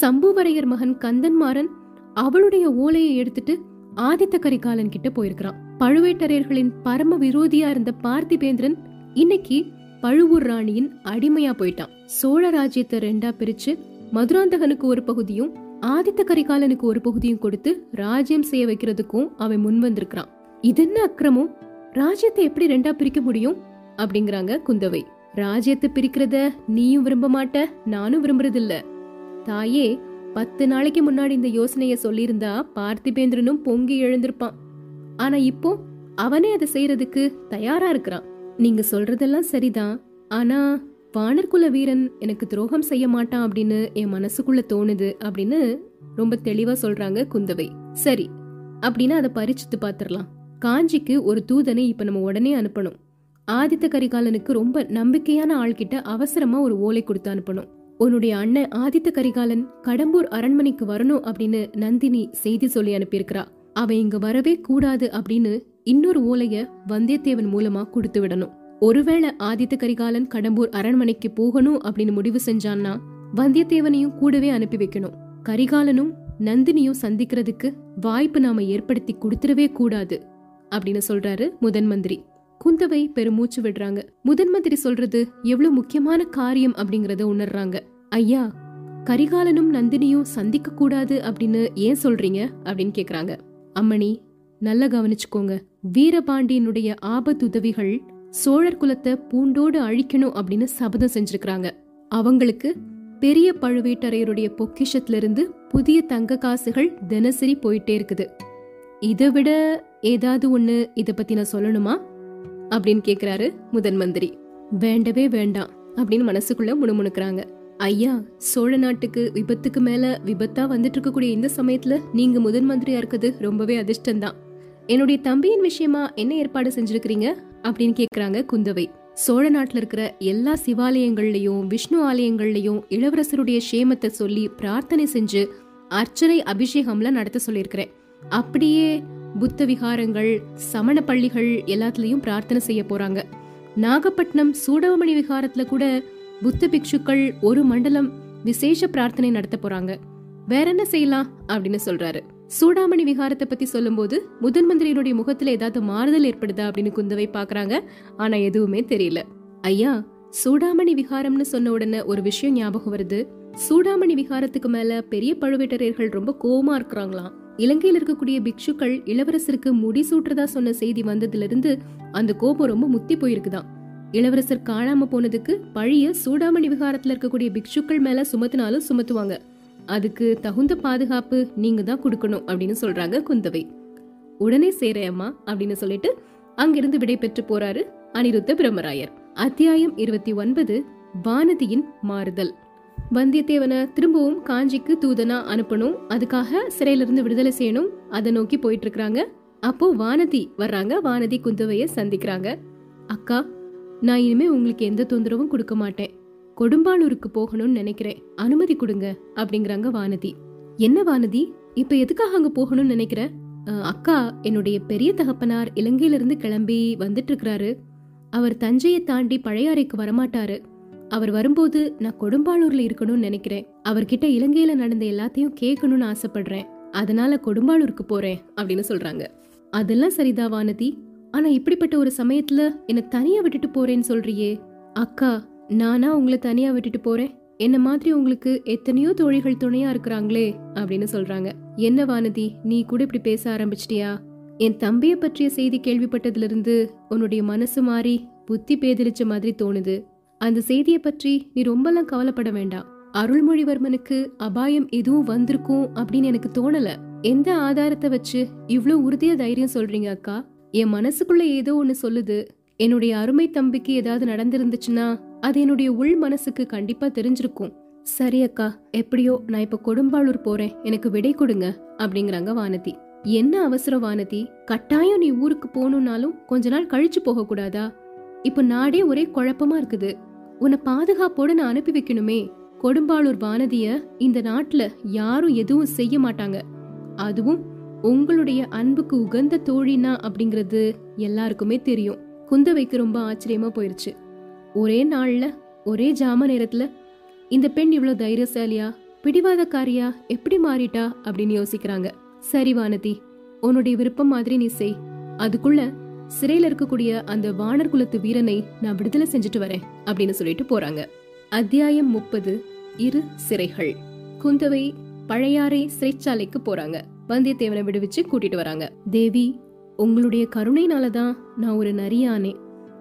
சம்புவரையர் 0.00 0.66
மகன் 0.66 0.94
கந்தன்மாறன் 0.98 1.68
அவளுடைய 2.14 2.70
ஓலையை 2.70 3.16
எடுத்துட்டு 3.16 3.58
ஆதித்த 3.96 4.38
கரிகாலன் 4.38 4.88
கிட்ட 4.88 5.10
போயிருக்கிறான். 5.10 5.76
பழுவேட்டரையர்களின் 5.78 6.70
பரம 6.82 7.16
விரோதியா 7.16 7.70
இருந்த 7.70 7.92
பார்த்திபேந்திரன் 8.02 8.76
இன்னைக்கு 9.14 9.64
பழுவூர் 10.00 10.42
ராணியின் 10.42 10.88
அடிமையா 11.04 11.52
போயிட்டான். 11.58 11.88
சோழ 12.04 12.50
ராஜ்யத்தை 12.50 12.98
ரெண்டா 12.98 13.32
பிரிச்சு 13.38 13.78
மதுராந்தகனுக்கு 14.12 14.82
ஒரு 14.82 15.02
பகுதியும் 15.02 15.52
ஆதித்த 15.86 16.22
கரிகாலனுக்கு 16.30 16.82
ஒரு 16.82 17.00
பகுதியும் 17.00 17.38
கொடுத்து 17.38 17.88
ராஜ்யம் 17.90 18.42
செய்ய 18.42 18.66
வைக்கிறதுக்கும் 18.66 19.28
அவன் 19.36 19.60
முன் 19.60 19.78
வந்திருக்கிறான். 19.78 20.28
இது 20.60 20.82
என்ன 20.82 21.02
அக்கிரமம்? 21.02 21.50
ராஜ்யத்தை 21.92 22.44
எப்படி 22.44 22.66
ரெண்டா 22.66 22.92
பிரிக்க 22.92 23.20
முடியும்? 23.20 23.56
அப்படிங்கிறாங்க 23.96 24.60
குந்தவை. 24.68 25.02
ராஜ்யத்தை 25.34 25.90
பிரிக்கிறத 25.94 26.52
நீயும் 26.66 27.02
விரும்ப 27.02 27.28
மாட்ட 27.28 27.66
நானும் 27.84 28.24
விரும்புறதில்லை. 28.24 28.80
தாயே 29.44 29.98
பத்து 30.34 30.66
நாளைக்கு 30.66 31.00
முன்னாடி 31.08 31.30
இந்த 31.30 31.48
யோசனைய 31.48 31.94
சொல்லியிருந்தா 32.02 32.52
பார்த்திபேந்திரனும் 32.74 33.62
பொங்கி 33.66 33.96
எழுந்திருப்பான். 34.04 34.56
ஆனா 35.16 35.36
இப்போ 35.36 35.70
அவனே 36.14 36.50
அதை 36.52 36.68
செய்யறதுக்கு 36.72 37.22
தயாரா 37.48 37.88
இருக்கிறான். 37.88 38.26
நீங்க 38.56 38.82
சொல்றதெல்லாம் 38.90 39.50
சரிதான். 39.52 39.94
ஆனா 40.28 40.58
வானர்குல 41.16 41.70
வீரன் 41.70 42.12
எனக்கு 42.18 42.46
துரோகம் 42.46 42.82
செய்ய 42.82 43.08
மாட்டான் 43.08 43.44
அப்படின்னு 43.48 43.78
என் 43.92 44.12
மனசுக்குள்ள 44.12 44.62
தோணுது 44.72 45.10
அப்படின்னு 45.24 45.60
ரொம்ப 46.16 46.38
தெளிவா 46.44 46.74
சொல்றாங்க 46.82 47.20
குந்தவை. 47.34 47.68
சரி 47.92 48.26
அப்படின்னா 48.80 49.16
அதை 49.20 49.30
பறிச்சுட்டு 49.34 49.78
பாத்திரலாம். 49.80 50.28
காஞ்சிக்கு 50.64 51.22
ஒரு 51.22 51.44
தூதனை 51.52 51.84
இப்ப 51.92 52.04
நம்ம 52.04 52.20
உடனே 52.20 52.52
அனுப்பணும். 52.54 52.98
ஆதித்த 53.50 53.86
கரிகாலனுக்கு 53.86 54.52
ரொம்ப 54.52 54.82
நம்பிக்கையான 54.82 55.50
ஆள்கிட்ட 55.62 55.94
அவசரமா 56.14 56.60
ஒரு 56.60 56.78
ஓலை 56.78 57.02
கொடுத்து 57.02 57.30
அனுப்பணும். 57.34 57.70
உன்னுடைய 57.98 58.36
அண்ணன் 58.36 58.68
ஆதித்த 58.68 59.10
கரிகாலன் 59.10 59.68
கடம்பூர் 59.82 60.28
அரண்மனைக்கு 60.28 60.84
வரணும் 60.84 61.32
அப்படின்னு 61.32 61.76
நந்தினி 61.76 62.28
செய்தி 62.32 62.66
சொல்லி 62.66 62.96
அனுப்பியிருக்கிறா. 62.96 63.44
அவ 63.72 63.94
இங்க 63.94 64.18
வரவே 64.18 64.60
கூடாது 64.60 65.10
அப்படின்னு 65.12 65.62
இன்னொரு 65.82 66.20
ஓலைய 66.22 66.66
வந்தியத்தேவன் 66.88 67.48
மூலமா 67.52 67.90
கொடுத்து 67.90 68.26
விடணும். 68.26 68.52
ஒருவேளை 68.80 69.30
ஆதித்த 69.42 69.76
கரிகாலன் 69.76 70.28
கடம்பூர் 70.34 70.70
அரண்மனைக்கு 70.70 71.30
போகணும் 71.30 71.80
அப்படின்னு 71.82 72.12
முடிவு 72.12 72.40
செஞ்சான்னா 72.46 72.96
வந்தியத்தேவனையும் 73.36 74.14
கூடவே 74.14 74.48
அனுப்பி 74.48 74.76
வைக்கணும். 74.76 75.14
கரிகாலனும் 75.44 76.10
நந்தினியும் 76.40 77.00
சந்திக்கிறதுக்கு 77.02 77.72
வாய்ப்பு 78.00 78.40
நாம 78.40 78.62
ஏற்படுத்தி 78.62 79.16
கொடுத்துடவே 79.16 79.72
கூடாது 79.72 80.26
அப்படின்னு 80.76 81.00
சொல்றாரு 81.08 81.48
முதன் 81.60 81.86
மந்திரி. 81.86 82.24
குந்தவை 82.64 83.12
பெருமூச்சு 83.12 83.62
விடுறாங்க. 83.62 84.02
முதன் 84.22 84.50
மந்திரி 84.50 84.74
சொல்றது 84.74 85.28
எவ்வளவு 85.42 85.74
முக்கியமான 85.74 86.24
காரியம் 86.24 86.74
அப்படிங்கறத 86.74 87.22
உணர்றாங்க. 87.34 87.80
ஐயா 88.08 88.52
கரிகாலனும் 89.04 89.72
நந்தினியும் 89.72 90.20
சந்திக்க 90.20 90.70
கூடாது 90.70 91.20
அப்படின்னு 91.20 91.68
ஏன் 91.74 91.96
சொல்றீங்க? 92.02 92.48
அப்படின்னு 92.64 92.92
கேக்குறாங்க. 92.98 93.38
அம்மணி 93.80 94.18
நல்லா 94.58 94.86
கவனிச்சுக்கோங்க. 94.86 95.58
வீரபாண்டியனுடைய 95.98 96.94
ஆபத்துதவிகள் 97.06 98.00
சோழர் 98.30 98.76
குலத்தை 98.76 99.28
பூண்டோடு 99.28 99.80
அழிக்கணும் 99.82 100.40
அப்படின்னு 100.40 100.64
சபதம் 100.64 101.10
செஞ்சிருக்கிறாங்க. 101.14 101.70
அவங்களுக்கு 102.08 102.76
பெரிய 103.20 103.54
பழுவேட்டரையருடைய 103.60 104.48
பொக்கிஷத்துல 104.58 105.14
இருந்து 105.14 105.50
புதிய 105.68 106.02
தங்க 106.02 106.36
காசுகள் 106.36 106.98
தினசரி 107.08 107.56
போயிட்டே 107.56 108.04
இருக்குது. 108.04 108.26
இதை 109.00 109.30
விட 109.30 109.82
ஏதாவது 110.00 110.58
ஒண்ணு 110.58 110.90
இத 110.94 111.12
பத்தி 111.12 111.34
நான் 111.34 111.52
சொல்லணுமா? 111.52 112.12
அப்படின்னு 112.70 113.00
கேக்குறாரு 113.04 113.52
முதன் 113.70 113.96
மந்திரி. 113.96 114.38
வேண்டவே 114.70 115.28
வேண்டாம் 115.28 115.70
அப்படின்னு 115.96 116.40
மனசுக்குள்ள 116.40 116.74
முணுமுணுக்கிறாங்க. 116.82 117.44
ஐயா 117.76 118.22
சோழ 118.36 118.76
நாட்டுக்கு 118.76 119.30
விபத்துக்கு 119.34 119.80
மேல 119.80 120.20
விபத்தா 120.26 120.58
வந்துட்டு 120.58 120.92
இருக்கக்கூடிய 120.98 121.22
இந்த 121.22 121.48
சமயத்துல 121.56 122.00
நீங்க 122.12 122.40
முதன் 122.40 122.70
மந்திரியா 122.70 122.96
இருக்கிறது 122.96 123.34
ரொம்பவே 123.38 123.82
அதிர்ஷ்டம்தான். 123.82 124.32
என்னுடைய 124.86 125.20
தம்பியின் 125.20 125.60
விஷயமா 125.60 126.12
என்ன 126.14 126.34
ஏற்பாடு 126.34 126.70
செஞ்சிருக்கிறீங்க? 126.70 127.34
அப்படின்னு 127.62 128.04
கேக்குறாங்க 128.04 128.46
குந்தவை. 128.52 128.86
சோழ 129.14 129.50
நாட்டுல 129.50 129.76
இருக்கிற 129.76 130.16
எல்லா 130.18 130.56
சிவாலயங்கள்லயும் 130.66 131.66
விஷ்ணு 131.66 132.12
ஆலயங்கள்லயும் 132.12 132.80
இளவரசருடைய 132.88 133.60
சேமத்தை 133.72 134.06
சொல்லி 134.06 134.48
பிரார்த்தனை 134.48 135.08
செஞ்சு 135.12 135.46
அர்ச்சனை 135.88 136.42
அபிஷேகம்லாம் 136.42 137.10
நடத்த 137.10 137.38
சொல்லியிருக்கிறேன். 137.38 137.90
அப்படியே 138.28 139.02
புத்த 139.38 139.66
விகாரங்கள் 139.66 140.38
சமண 140.54 141.00
பள்ளிகள் 141.00 141.62
எல்லாத்துலயும் 141.66 142.22
பிரார்த்தனை 142.22 142.62
செய்ய 142.62 142.84
போறாங்க. 142.88 143.22
நாகப்பட்டினம் 143.76 144.54
சூடவமணி 144.66 145.22
விகாரத்துல 145.22 145.66
கூட 145.66 146.02
புத்த 146.42 146.68
பிக்ஷுக்கள் 146.68 147.34
ஒரு 147.40 147.62
மண்டலம் 147.62 148.12
விசேஷ 148.44 148.88
பிரார்த்தனை 148.88 149.30
நடத்த 149.30 149.58
போறாங்க. 149.62 149.96
வேற 150.48 150.70
என்ன 150.70 150.84
செய்யலாம் 150.84 151.26
அப்படின்னு 151.48 151.78
சொல்றாரு. 151.84 152.20
சூடாமணி 152.60 153.04
விகாரத்தை 153.04 153.44
பத்தி 153.44 153.64
சொல்லும்போது 153.64 154.28
முதன் 154.40 154.70
மந்திரியினுடைய 154.70 155.14
முகத்துல 155.14 155.50
ஏதாவது 155.50 155.82
மாறுதல் 155.82 156.24
ஏற்படுதா 156.24 156.70
அப்படின்னு 156.70 156.92
குந்தவை 156.94 157.28
பாக்குறாங்க. 157.32 157.80
ஆனா 158.16 158.36
எதுவுமே 158.36 158.80
தெரியல. 158.80 159.22
ஐயா 159.60 160.04
சூடாமணி 160.44 161.02
விகாரம்னு 161.02 161.40
சொன்ன 161.40 161.70
உடனே 161.70 162.02
ஒரு 162.02 162.22
விஷயம் 162.22 162.54
ஞாபகம் 162.54 162.94
வருது. 162.94 163.26
சூடாமணி 163.68 164.14
விகாரத்துக்கு 164.14 164.66
மேல 164.66 165.02
பெரிய 165.02 165.36
பழுவேட்டரையர்கள் 165.40 166.10
ரொம்ப 166.10 166.36
கோவமா 166.42 166.80
இருக்கிறாங்களாம். 166.80 167.42
இலங்கையில் 167.56 168.02
இருக்கக்கூடிய 168.02 168.38
பிக்ஷுக்கள் 168.42 168.94
இளவரசருக்கு 169.04 169.72
முடி 169.72 170.06
சூட்டுறதா 170.10 170.44
சொன்ன 170.44 170.72
செய்தி 170.72 171.02
வந்ததுல 171.02 171.42
இருந்து 171.42 171.78
அந்த 172.12 172.32
கோபம் 172.32 172.66
ரொம்ப 172.66 172.86
முத்தி 172.86 173.16
போயிருக்குதாம் 173.16 173.64
இளவரசர் 174.12 174.60
காணாம 174.64 175.06
போனதுக்கு 175.12 175.60
பழிய 175.74 176.14
சூடாமணி 176.24 176.68
விகாரத்துல 176.72 177.14
இருக்கக்கூடிய 177.14 177.56
பிக்ஷுக்கள் 177.56 177.98
மேல 177.98 178.24
சுமத்தினாலும் 178.32 178.80
சுமத்துவாங்க. 178.88 179.38
அதுக்கு 179.86 180.38
தகுந்த 180.42 180.76
பாதுகாப்பு 180.76 181.48
நீங்க 181.56 181.82
தான் 181.82 182.02
கொடுக்கணும் 182.02 182.44
அப்படின்னு 182.46 182.74
சொல்றாங்க 182.80 183.22
குந்தவை. 183.28 183.70
உடனே 184.38 184.72
சேரையம்மா 184.80 185.32
அப்படின்னு 185.46 185.72
சொல்லிட்டு 185.72 186.18
அங்கிருந்து 186.56 186.98
விடை 186.98 187.16
பெற்று 187.16 187.44
போறாரு 187.48 187.82
அனிருத்த 188.12 188.54
பிரம்மராயர். 188.54 189.12
அத்தியாயம் 189.34 189.96
இருபத்தி 189.96 190.32
ஒன்பது 190.32 190.84
வானதியின் 191.24 191.84
மாறுதல். 192.02 192.54
வந்தியத்தேவனை 193.16 193.78
திரும்பவும் 193.96 194.38
காஞ்சிக்கு 194.48 194.92
தூதனா 195.02 195.36
அனுப்பணும். 195.52 195.96
அதுக்காக 196.14 196.60
சிறையிலிருந்து 196.76 197.24
விடுதலை 197.24 197.52
செய்யணும். 197.58 197.88
அதை 198.16 198.30
நோக்கி 198.36 198.56
போயிட்டு 198.58 198.84
இருக்கிறாங்க 198.86 199.20
அப்போ 199.68 199.86
வானதி 200.00 200.40
வர்றாங்க. 200.62 200.92
வானதி 201.08 201.36
குந்தவைய 201.44 201.84
சந்திக்கிறாங்க. 201.96 202.48
அக்கா 203.14 203.38
நான் 204.06 204.22
இனிமே 204.24 204.46
உங்களுக்கு 204.54 204.84
எந்த 204.90 205.06
தொந்தரவும் 205.12 205.52
கொடுக்க 205.52 205.74
மாட்டேன். 205.82 206.12
கொடும்பாலூருக்கு 206.60 207.28
போகணும்னு 207.38 207.78
நினைக்கிறேன். 207.80 208.18
அனுமதி 208.44 208.74
கொடுங்க 208.82 209.06
அப்படிங்கிறாங்க 209.40 209.88
வானதி. 209.98 210.32
என்ன 210.86 210.98
வானதி? 211.10 211.42
இப்ப 211.82 211.94
எதுக்காக 212.04 212.36
அங்க 212.40 212.50
போகணும்னு 212.58 212.94
நினைக்கிற? 212.94 213.22
அக்கா 213.92 214.18
என்னுடைய 214.42 214.76
பெரிய 214.90 215.10
தகப்பனார் 215.20 215.68
இலங்கையில 215.80 216.18
இருந்து 216.18 216.36
கிளம்பி 216.36 216.78
வந்துட்டு 217.00 217.30
இருக்கிறாரு 217.32 217.70
அவர் 218.30 218.54
தஞ்சையை 218.56 219.00
தாண்டி 219.10 219.36
பழையாறைக்கு 219.44 219.96
வரமாட்டாரு. 220.02 220.56
அவர் 221.14 221.30
வரும்போது 221.30 221.80
நான் 221.98 222.20
கொடும்பாளூர்ல 222.20 222.82
இருக்கணும்னு 222.84 223.24
நினைக்கிறேன். 223.24 223.66
அவர்கிட்ட 223.88 224.26
இலங்கையில 224.36 224.74
நடந்த 224.74 225.04
எல்லாத்தையும் 225.06 225.54
கேட்கணும்னு 225.60 226.06
ஆசைப்படுறேன். 226.12 226.64
அதனால 226.90 227.40
கொடும்பாளூருக்கு 227.44 228.02
போறேன் 228.06 228.38
அப்படின்னு 228.56 228.84
சொல்றாங்க. 228.88 229.26
அதெல்லாம் 229.70 230.16
சரிதா 230.16 230.46
வானதி. 230.54 230.88
ஆனா 231.30 231.46
இப்படிப்பட்ட 231.46 231.98
ஒரு 231.98 232.12
சமயத்துல 232.16 232.70
என்ன 232.86 233.00
தனியா 233.00 233.40
விட்டுட்டு 233.40 233.68
போறேன்னு 233.68 234.04
சொல்றியே. 234.08 234.50
அக்கா 234.92 235.44
நானா 235.68 236.16
உங்களை 236.16 236.38
தனியா 236.38 236.70
விட்டுட்டு 236.70 237.00
போறேன்? 237.00 237.32
என்ன 237.56 237.78
மாதிரி 237.78 238.12
உங்களுக்கு 238.12 238.60
எத்தனையோ 238.64 239.12
தோழிகள் 239.12 239.62
துணையா 239.64 239.90
இருக்கிறாங்களே 239.94 240.46
அப்படின்னு 240.74 241.06
சொல்றாங்க. 241.12 241.50
என்ன 241.76 242.04
வானதி 242.04 242.46
நீ 242.62 242.84
கூட 242.84 243.02
இப்படி 243.02 243.22
பேச 243.22 243.56
ஆரம்பிச்சிட்டியா? 243.56 244.10
என் 244.58 244.76
தம்பிய 244.76 245.14
பற்றிய 245.16 245.50
செய்தி 245.50 245.80
கேள்விப்பட்டதுல 245.80 246.42
இருந்து 246.42 246.94
உன்னுடைய 247.08 247.42
மனசு 247.42 247.82
மாறி 247.82 248.16
புத்தி 248.44 248.74
பேதலிச்ச 248.78 249.24
மாதிரி 249.24 249.54
தோணுது. 249.62 249.96
அந்த 250.46 250.60
செய்தியை 250.60 250.98
பற்றி 250.98 251.32
நீ 251.54 251.60
ரொம்பலாம் 251.62 252.08
கவலைப்பட 252.10 252.50
வேண்டாம். 252.50 252.86
அருள்மொழிவர்மனுக்கு 253.12 254.16
அபாயம் 254.36 254.88
எதுவும் 254.90 255.24
வந்திருக்கும் 255.24 255.84
அப்படின்னு 255.98 256.30
எனக்கு 256.32 256.50
தோணல. 256.58 256.88
எந்த 257.22 257.48
ஆதாரத்தை 257.66 258.08
வச்சு 258.08 258.40
இவ்ளோ 258.66 258.94
உறுதியா 259.06 259.34
தைரியம் 259.36 259.74
சொல்றீங்க 259.74 260.08
அக்கா? 260.08 260.36
என் 260.70 260.92
மனசுக்குள்ள 260.94 261.44
ஏதோ 261.58 261.74
ஒன்னு 261.74 261.94
சொல்லுது. 262.02 262.38
என்னுடைய 262.76 263.12
அருமை 263.18 263.46
தம்பிக்கு 263.50 263.92
ஏதாவது 263.92 264.24
நடந்திருந்துச்சுன்னா 264.26 265.06
அது 265.40 265.60
என்னுடைய 265.60 265.88
உள் 265.92 266.16
மனசுக்கு 266.16 266.66
கண்டிப்பா 266.66 267.06
தெரிஞ்சிருக்கும். 267.06 267.72
சரி 268.16 268.42
அக்கா 268.42 268.68
எப்படியோ 268.90 269.34
நான் 269.46 269.60
இப்ப 269.60 269.80
கொடும்பாளூர் 269.84 270.40
போறேன். 270.42 270.74
எனக்கு 270.82 271.10
விடை 271.10 271.32
கொடுங்க 271.32 271.66
அப்படிங்கிறாங்க 271.98 272.52
வானதி. 272.60 272.94
என்ன 273.40 273.54
அவசரம் 273.62 274.04
வானதி? 274.04 274.40
கட்டாயம் 274.64 275.22
நீ 275.24 275.30
ஊருக்கு 275.32 275.68
போகணும்னாலும் 275.68 276.36
கொஞ்ச 276.46 276.68
நாள் 276.68 276.86
கழிச்சு 276.86 277.20
போக 277.24 277.44
கூடாதா 277.44 277.84
இப்ப 278.42 278.62
நாடே 278.62 279.02
ஒரே 279.02 279.22
குழப்பமா 279.34 279.76
இருக்குது. 279.80 280.10
உன்னை 280.58 280.78
பாதுகாப்போட 280.84 281.52
நான் 281.52 281.68
அனுப்பி 281.68 281.92
வைக்கணுமே. 281.92 282.50
கொடும்பாளூர் 282.82 283.36
வானதிய 283.36 284.04
இந்த 284.18 284.42
நாட்டுல 284.42 284.88
யாரும் 285.04 285.54
எதுவும் 285.54 285.86
செய்ய 285.86 286.18
மாட்டாங்க. 286.18 286.60
அதுவும் 287.16 287.64
உங்களுடைய 288.02 288.66
அன்புக்கு 288.70 289.22
உகந்த 289.22 289.60
தோழினா 289.64 290.18
அப்படிங்கிறது 290.20 290.92
எல்லாருக்குமே 291.16 291.82
தெரியும். 291.82 292.16
குந்தவைக்கு 292.50 292.96
ரொம்ப 292.96 293.32
ஆச்சரியமா 293.32 293.70
போயிருச்சு. 293.70 294.16
ஒரே 294.74 295.04
நாள்ல 295.04 295.54
ஒரே 295.84 296.12
ஜாம 296.12 296.46
நேரத்துல 296.46 296.90
இந்த 297.48 297.68
பெண் 297.68 297.92
இவ்வளவு 297.92 298.26
தைரியசாலியா 298.26 298.94
பிடிவாதக்காரியா 299.22 300.12
எப்படி 300.26 300.58
மாறிட்டா 300.58 301.12
அப்படின்னு 301.24 301.64
யோசிக்கிறாங்க. 301.64 302.10
சரி 302.38 302.74
வானதி 302.74 303.18
உன்னுடைய 303.60 303.96
விருப்பம் 303.96 304.28
மாதிரி 304.28 304.56
நீ 304.56 304.66
செய். 304.66 304.96
அதுக்குள்ள 305.36 305.92
சிறையில 306.28 306.68
இருக்கக்கூடிய 306.68 307.22
அந்த 307.24 307.52
வானர் 307.52 307.88
குலத்து 307.88 308.20
வீரனை 308.20 308.64
நான் 308.82 308.94
விடுதலை 308.94 309.26
செஞ்சுட்டு 309.30 309.56
வரேன் 309.56 309.82
அப்படின்னு 310.04 310.30
சொல்லிட்டு 310.30 310.64
போறாங்க. 310.64 311.04
அத்தியாயம் 311.50 312.10
முப்பது 312.10 312.64
இரு 312.96 313.22
சிறைகள். 313.48 313.94
குந்தவை 314.42 314.92
பழையாறை 315.26 315.90
சிறைச்சாலைக்கு 316.00 316.58
போறாங்க. 316.64 317.00
வந்தியத்தேவனை 317.28 317.82
விடுவிச்சு 317.82 318.24
கூட்டிட்டு 318.32 318.54
வராங்க. 318.54 318.92
தேவி 319.10 319.60
உங்களுடைய 319.96 320.48
கருணைனால 320.56 321.10
தான் 321.10 321.36
நான் 321.56 321.76
ஒரு 321.76 321.92
நரியானே. 321.92 322.54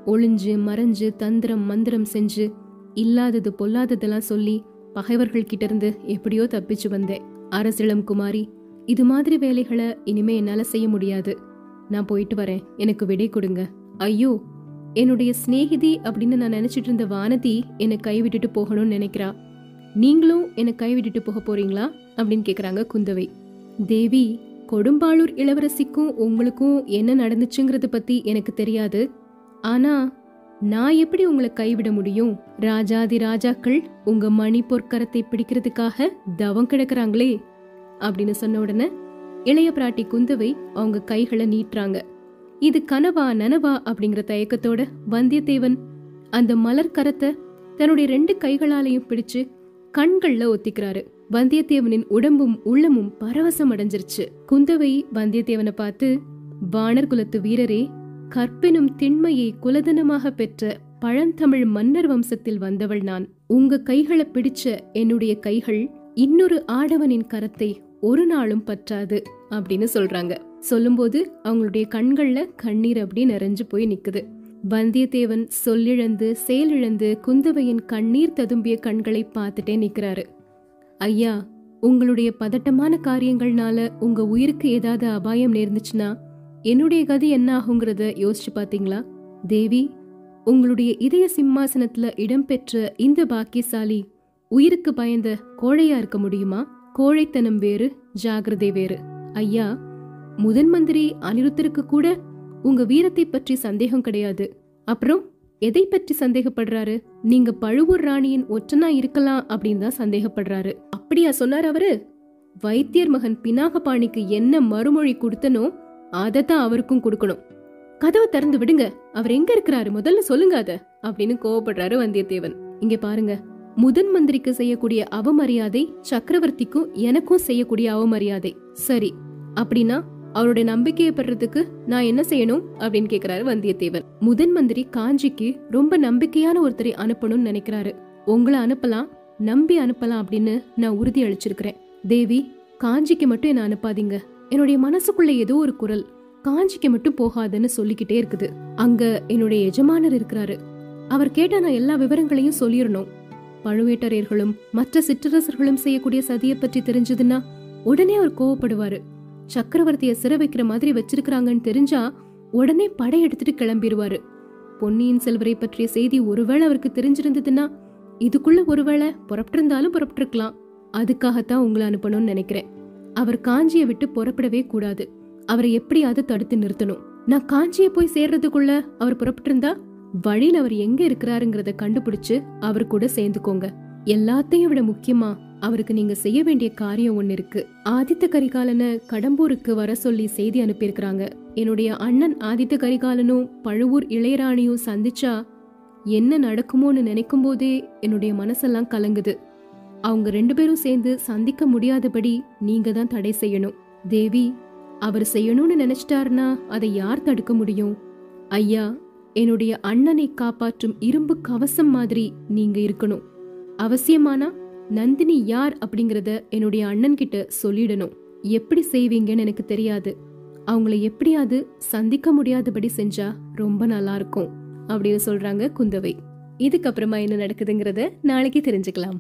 ஒளிஞ்சு 0.06 0.58
மறைஞ்சு 0.68 1.16
தந்திரம் 1.16 1.66
மந்திரம் 1.66 2.06
செஞ்சு 2.14 2.54
இல்லாதது 2.94 3.54
பொல்லாததெல்லாம் 3.60 4.28
சொல்லி 4.32 4.64
பகைவர்கள் 4.94 5.44
கிட்ட 5.44 5.66
இருந்து 5.66 6.00
எப்படியோ 6.06 6.44
தப்பிச்சு 6.44 6.90
வந்தேன். 6.90 7.22
அரசிளம் 7.50 8.04
குமாரி 8.04 8.50
இது 8.86 9.04
மாதிரி 9.04 9.38
வேலைகளை 9.38 9.98
இனிமே 10.04 10.36
என்னால 10.36 10.64
செய்ய 10.64 10.88
முடியாது. 10.88 11.38
நான் 11.90 12.06
போயிட்டு 12.06 12.36
வரேன். 12.36 12.64
எனக்கு 12.78 13.06
விடை 13.06 13.30
கொடுங்க. 13.30 13.68
ஐயோ 13.98 14.42
என்னுடைய 14.94 15.34
சிநேகிதி 15.34 16.00
அப்படின்னு 16.04 16.36
நான் 16.36 16.54
நினைச்சிட்டு 16.54 16.84
இருந்த 16.84 17.06
வானதி 17.06 17.62
என்னை 17.78 17.98
கைவிட்டுட்டு 18.04 18.46
போகணும்னு 18.54 18.98
நினைக்கிறா. 18.98 19.36
நீங்களும் 19.94 20.50
என்னை 20.56 20.74
கைவிட்டுட்டு 20.78 21.20
போக 21.20 21.40
போறீங்களா? 21.40 21.92
அப்படின்னு 22.16 22.44
கேக்குறாங்க 22.50 22.88
குந்தவை. 22.94 23.30
தேவி 23.86 24.40
கொடும்பாளூர் 24.72 25.36
இளவரசிக்கும் 25.36 26.12
உங்களுக்கும் 26.16 26.86
என்ன 26.86 27.16
நடந்துச்சுங்கிறத 27.16 27.86
பத்தி 27.86 28.22
எனக்கு 28.24 28.54
தெரியாது. 28.54 29.10
ஆனா 29.62 30.14
நான் 30.60 30.94
எப்படி 30.94 31.26
உங்களை 31.26 31.54
கைவிட 31.54 31.92
முடியும்? 31.92 32.40
ராஜாதி 32.60 33.18
ராஜாக்கள் 33.18 33.88
உங்க 34.06 34.30
மணி 34.30 34.64
பொற்கரத்தை 34.70 35.22
பிடிக்கிறதுக்காக 35.32 36.08
தவம் 36.36 36.68
கிடக்குறாங்களே 36.68 37.42
அப்படின்னு 38.00 38.32
சொன்ன 38.32 38.60
உடனே 38.60 38.90
இளைய 39.44 39.72
பிராட்டி 39.72 40.04
குந்தவை 40.08 40.50
அவங்க 40.74 41.00
கைகளை 41.02 41.46
நீட்டுறாங்க. 41.46 42.02
இது 42.60 42.80
கனவா 42.92 43.26
நனவா 43.42 43.74
அப்படிங்கிற 43.90 44.22
தயக்கத்தோட 44.28 44.82
வந்தியத்தேவன் 45.10 45.76
அந்த 46.30 46.56
மலர் 46.56 46.94
கரத்தை 46.94 47.30
தன்னுடைய 47.78 48.10
ரெண்டு 48.10 48.38
கைகளாலையும் 48.44 49.08
பிடிச்சு 49.10 49.42
கண்கள்ல 49.98 50.44
ஒத்திக்கிறாரு. 50.54 51.02
வந்தியத்தேவனின் 51.32 52.06
உடம்பும் 52.08 52.56
உள்ளமும் 52.64 53.14
பரவசம் 53.20 53.72
அடைஞ்சிருச்சு. 53.74 54.24
குந்தவை 54.52 54.92
வந்தியத்தேவனை 55.14 55.72
பார்த்து 55.72 56.20
வானர் 56.72 57.08
குலத்து 57.08 57.40
வீரரே 57.42 57.82
கற்பினும் 58.30 58.96
திண்மையை 58.96 59.54
குலதனமாக 59.62 60.30
பெற்ற 60.32 60.78
பழந்தமிழ் 61.00 61.66
மன்னர் 61.66 62.10
வம்சத்தில் 62.12 62.58
வந்தவள் 62.58 63.02
நான். 63.02 63.26
உங்க 63.48 63.80
கைகளை 63.80 64.26
பிடிச்ச 64.34 64.80
என்னுடைய 64.94 65.34
கைகள் 65.40 65.82
இன்னொரு 66.14 66.64
ஆடவனின் 66.72 67.28
கரத்தை 67.34 67.70
ஒரு 68.04 68.26
நாளும் 68.26 68.64
பற்றாது 68.66 69.18
அப்படின்னு 69.50 69.88
சொல்றாங்க. 69.94 70.38
சொல்லும்போது 70.60 71.32
அவங்களுடைய 71.44 71.84
கண்கள்ல 71.96 72.50
கண்ணீர் 72.56 73.00
அப்படியே 73.00 73.26
நிறைஞ்சு 73.36 73.64
போய் 73.70 73.88
நிக்குது. 73.88 74.22
வந்தியத்தேவன் 74.70 75.48
சொல்லிழந்து 75.66 76.32
செயலிழந்து 76.32 77.20
குந்தவையின் 77.28 77.86
கண்ணீர் 77.86 78.34
ததும்பிய 78.36 78.80
கண்களை 78.80 79.28
பார்த்துட்டே 79.34 79.76
நிக்கிறாரு. 79.84 80.24
ஐயா 80.98 81.46
உங்களுடைய 81.82 82.34
பதட்டமான 82.40 83.00
காரியங்கள்னால 83.04 83.90
உங்க 84.00 84.26
உயிருக்கு 84.26 84.70
ஏதாவது 84.70 85.08
அபாயம் 85.08 85.54
நேர்ந்துச்சுன்னா 85.54 86.16
என்னுடைய 86.62 87.06
கதி 87.06 87.30
என்ன 87.30 87.58
ஆகுங்கிறத 87.58 88.04
யோசிச்சு 88.24 88.52
பாத்தீங்களா 88.56 89.06
தேவி 89.48 89.90
உங்களுடைய 90.44 90.96
இதய 91.00 91.30
சிம்மாசனத்துல 91.36 92.20
இடம்பெற்ற 92.20 92.94
இந்த 92.98 93.26
பாக்கியசாலி 93.26 94.06
உயிருக்கு 94.50 94.94
பயந்த 94.94 95.38
கோழையா 95.62 95.98
இருக்க 95.98 96.18
முடியுமா? 96.18 96.82
கோழைத்தனம் 96.98 97.58
வேறு 97.58 97.86
ஜாகிரதை 98.24 98.72
வேறு. 98.72 98.98
ஐயா 99.34 99.68
முதன் 100.38 100.70
மந்திரி 100.70 101.16
அனிருத்தருக்கு 101.20 101.84
கூட 101.86 102.08
உங்க 102.62 102.84
வீரத்தை 102.84 103.26
பற்றி 103.26 103.56
சந்தேகம் 103.56 104.02
கிடையாது. 104.02 104.46
அப்புறம் 104.86 105.22
எதை 105.60 105.86
பற்றி 105.86 106.16
சந்தேகப்படுறாரு? 106.20 106.96
நீங்க 107.22 107.52
பழுவூர் 107.52 108.00
ராணியின் 108.00 108.46
ஒற்றனா 108.46 108.90
இருக்கலாம் 109.00 109.46
அப்படின்னு 109.50 109.78
தான் 109.78 110.00
சந்தேகப்படுறாரு. 110.02 110.74
அப்படியா 110.90 111.32
சொன்னார் 111.32 111.66
அவரு? 111.66 111.92
வைத்தியர் 112.62 113.08
மகன் 113.08 113.38
பினாகபாணிக்கு 113.44 114.28
என்ன 114.28 114.62
மறுமொழி 114.62 115.16
கொடுத்தனோ 115.16 115.64
அதத்தான் 116.12 116.64
அவருக்கும் 116.68 117.04
கொடுக்கணும். 117.04 117.42
கதவை 118.00 118.28
திறந்து 118.32 118.58
விடுங்க. 118.58 118.86
அவர் 119.14 119.32
எங்க 119.32 119.52
இருக்கிறாரு? 119.56 119.90
முதல்ல 119.98 120.18
சொல்லுங்க 120.18 120.58
அத 120.58 120.72
அப்படின்னு 121.02 121.36
கோவப்படுறாரு 121.44 121.98
வந்தியத்தேவன். 122.04 122.56
இங்க 122.80 122.98
பாருங்க. 122.98 123.34
முதன் 123.76 124.12
மந்திரிக்கு 124.12 124.54
செய்யக்கூடிய 124.54 125.06
அவமரியாதை 125.12 125.94
சக்கரவர்த்திக்கும் 126.10 126.92
எனக்கும் 126.92 127.38
செய்யக்கூடிய 127.38 127.96
அவமரியாதை. 127.96 128.56
சரி 128.74 129.14
அப்படின்னா 129.56 130.02
அவருடைய 130.34 130.70
நம்பிக்கையை 130.70 131.14
பெறறதுக்கு 131.14 131.66
நான் 131.86 132.04
என்ன 132.04 132.22
செய்யணும்? 132.30 132.62
அப்படின்னு 132.80 133.10
கேக்குறாரு 133.10 133.44
வந்தியத்தேவன். 133.44 134.02
முதன் 134.20 134.52
மந்திரி 134.52 134.88
காஞ்சிக்கு 134.92 135.60
ரொம்ப 135.72 135.98
நம்பிக்கையான 135.98 136.60
ஒருத்தரை 136.66 136.94
அனுப்பணும்னு 136.98 137.50
நினைக்கிறாரு. 137.50 137.96
உங்களை 138.26 138.60
அனுப்பலாம் 138.60 139.08
நம்பி 139.38 139.80
அனுப்பலாம் 139.80 140.24
அப்படின்னு 140.24 140.64
நான் 140.76 140.98
உறுதி 140.98 141.24
அளிச்சிருக்கிறேன். 141.24 141.76
தேவி 142.08 142.52
காஞ்சிக்கு 142.84 143.26
மட்டும் 143.26 143.56
என்ன 143.56 143.68
அனுப்பாதீங்க. 143.68 144.20
என்னுடைய 144.50 144.80
மனசுக்குள்ள 144.88 145.28
ஏதோ 145.28 145.56
ஒரு 145.56 145.76
குரல் 145.76 146.06
காஞ்சிக்கு 146.44 146.90
மட்டும் 146.90 147.16
போகாதுன்னு 147.16 147.66
சொல்லிக்கிட்டே 147.66 148.22
இருக்குது. 148.22 148.50
அங்க 148.76 149.22
என்னுடைய 149.28 149.66
எஜமானர் 149.66 150.14
இருக்கிறாரு. 150.14 150.58
அவர் 151.08 151.32
கேட்டா 151.32 151.60
நான் 151.60 151.72
எல்லா 151.72 151.96
விவரங்களையும் 151.96 152.54
சொல்லிடணும் 152.60 153.06
பழுவேட்டரையர்களும் 153.64 154.54
மற்ற 154.72 155.02
சிற்றரசர்களும் 155.08 155.82
செய்யக்கூடிய 155.86 156.22
சதியை 156.28 156.56
பற்றி 156.60 156.80
தெரிஞ்சதுன்னா 156.82 157.40
உடனே 157.84 158.16
அவர் 158.16 158.38
கோவப்படுவாரு. 158.40 159.00
சக்கரவர்த்திய 159.54 160.12
சிறை 160.12 160.38
வைக்கிற 160.38 160.64
மாதிரி 160.66 160.92
வச்சிருக்கிறாங்கன்னு 160.92 161.62
தெரிஞ்சா 161.62 162.02
உடனே 162.52 162.88
படை 162.88 163.22
எடுத்துட்டு 163.22 163.66
கிளம்பிடுவாரு 163.66 164.20
பொன்னியின் 164.80 165.20
செல்வரை 165.20 165.56
பற்றிய 165.56 165.88
செய்தி 165.88 166.20
ஒருவேளை 166.20 166.64
அவருக்கு 166.66 166.90
தெரிஞ்சிருந்ததுன்னா 166.94 167.66
இதுக்குள்ள 168.20 168.66
ஒருவேளை 168.66 169.16
புறப்பட்டிருந்தாலும் 169.30 169.94
புறப்பட்டிருக்கலாம். 169.96 170.56
அதுக்காகத்தான் 170.98 171.64
உங்களை 171.66 171.88
அனுப்பணும்னு 171.88 172.30
நினைக்கிறேன். 172.32 172.68
அவர் 173.14 173.40
காஞ்சியை 173.40 173.86
விட்டு 173.86 174.10
புறப்படவே 174.16 174.68
கூடாது. 174.68 175.10
அவரை 175.46 175.74
எப்படியாவது 175.74 176.26
தடுத்து 176.26 176.56
நிறுத்தணும். 176.56 177.02
நான் 177.26 177.46
காஞ்சியை 177.46 177.88
போய் 177.88 178.14
சேர்றதுக்குள்ள 178.14 178.72
அவர் 179.00 179.16
புறப்பட்டிருந்தா 179.16 179.72
வழியில 180.22 180.60
அவர் 180.60 180.74
எங்க 180.74 181.06
இருக்கிறாருங்கிறத 181.06 181.72
கண்டுபிடிச்சு 181.82 182.44
அவர் 182.60 182.88
கூட 182.88 183.10
சேர்ந்துக்கோங்க. 183.16 183.70
எல்லாத்தையும் 184.06 184.64
விட 184.64 184.82
முக்கியமா 184.82 185.36
அவருக்கு 185.60 185.94
நீங்க 185.94 186.14
செய்ய 186.14 186.44
வேண்டிய 186.44 186.72
காரியம் 186.72 187.16
ஒன்னு 187.16 187.34
இருக்கு. 187.34 187.68
ஆதித்த 187.90 188.28
கரிகாலனை 188.28 189.02
கடம்பூருக்கு 189.10 189.74
வர 189.74 189.96
சொல்லி 189.96 190.28
செய்தி 190.28 190.64
அனுப்பியிருக்கிறாங்க. 190.64 191.30
என்னுடைய 191.56 191.96
அண்ணன் 191.96 192.38
ஆதித்த 192.38 192.78
கரிகாலனும் 192.78 193.50
பழுவூர் 193.62 194.06
இளையராணியும் 194.06 194.78
சந்திச்சா 194.86 195.46
என்ன 196.04 196.40
நடக்குமோன்னு 196.40 197.02
நினைக்கும் 197.02 197.42
போதே 197.42 197.84
என்னுடைய 198.02 198.34
மனசெல்லாம் 198.34 198.90
கலங்குது. 198.90 199.36
அவங்க 200.02 200.30
ரெண்டு 200.30 200.54
பேரும் 200.54 200.76
சேர்ந்து 200.76 201.20
சந்திக்க 201.20 201.66
முடியாதபடி 201.66 202.44
நீங்க 202.60 202.92
தான் 202.92 203.08
தடை 203.08 203.36
செய்யணும். 203.40 203.74
தேவி 204.08 204.54
அவர் 205.00 205.28
செய்யணும்னு 205.34 205.76
நினைச்சிட்டாருன்னா 205.80 206.60
அதை 206.70 206.94
யார் 206.94 207.22
தடுக்க 207.22 207.54
முடியும்? 207.54 207.98
ஐயா 208.50 208.96
என்னுடைய 209.34 209.80
அண்ணனை 209.82 210.34
காப்பாற்றும் 210.34 210.96
இரும்பு 211.00 211.42
கவசம் 211.42 211.90
மாதிரி 211.90 212.34
நீங்க 212.48 212.80
இருக்கணும். 212.80 213.22
அவசியமானா 213.78 214.52
நந்தினி 214.90 215.46
யார் 215.46 215.78
அப்படிங்கறத 215.78 216.50
என்னுடைய 216.50 216.88
அண்ணன் 216.88 217.16
கிட்ட 217.16 217.48
சொல்லிடணும். 217.64 218.14
எப்படி 218.42 218.86
செய்வீங்கன்னு 218.92 219.38
எனக்கு 219.38 219.66
தெரியாது. 219.66 220.18
அவங்கள 220.66 221.00
எப்படியாவது 221.00 221.68
சந்திக்க 221.78 222.32
முடியாதபடி 222.32 222.90
செஞ்சா 222.96 223.34
ரொம்ப 223.54 223.86
நல்லா 223.86 224.16
இருக்கும். 224.16 224.50
அப்படின்னு 224.88 225.20
சொல்றாங்க 225.26 225.72
குந்தவை. 225.80 226.14
இதுக்கப்புறமா 226.58 227.22
என்ன 227.22 227.46
நடக்குதுங்கிறத 227.46 228.10
நாளைக்கு 228.22 228.60
தெரிஞ்சுக்கலாம். 228.60 229.20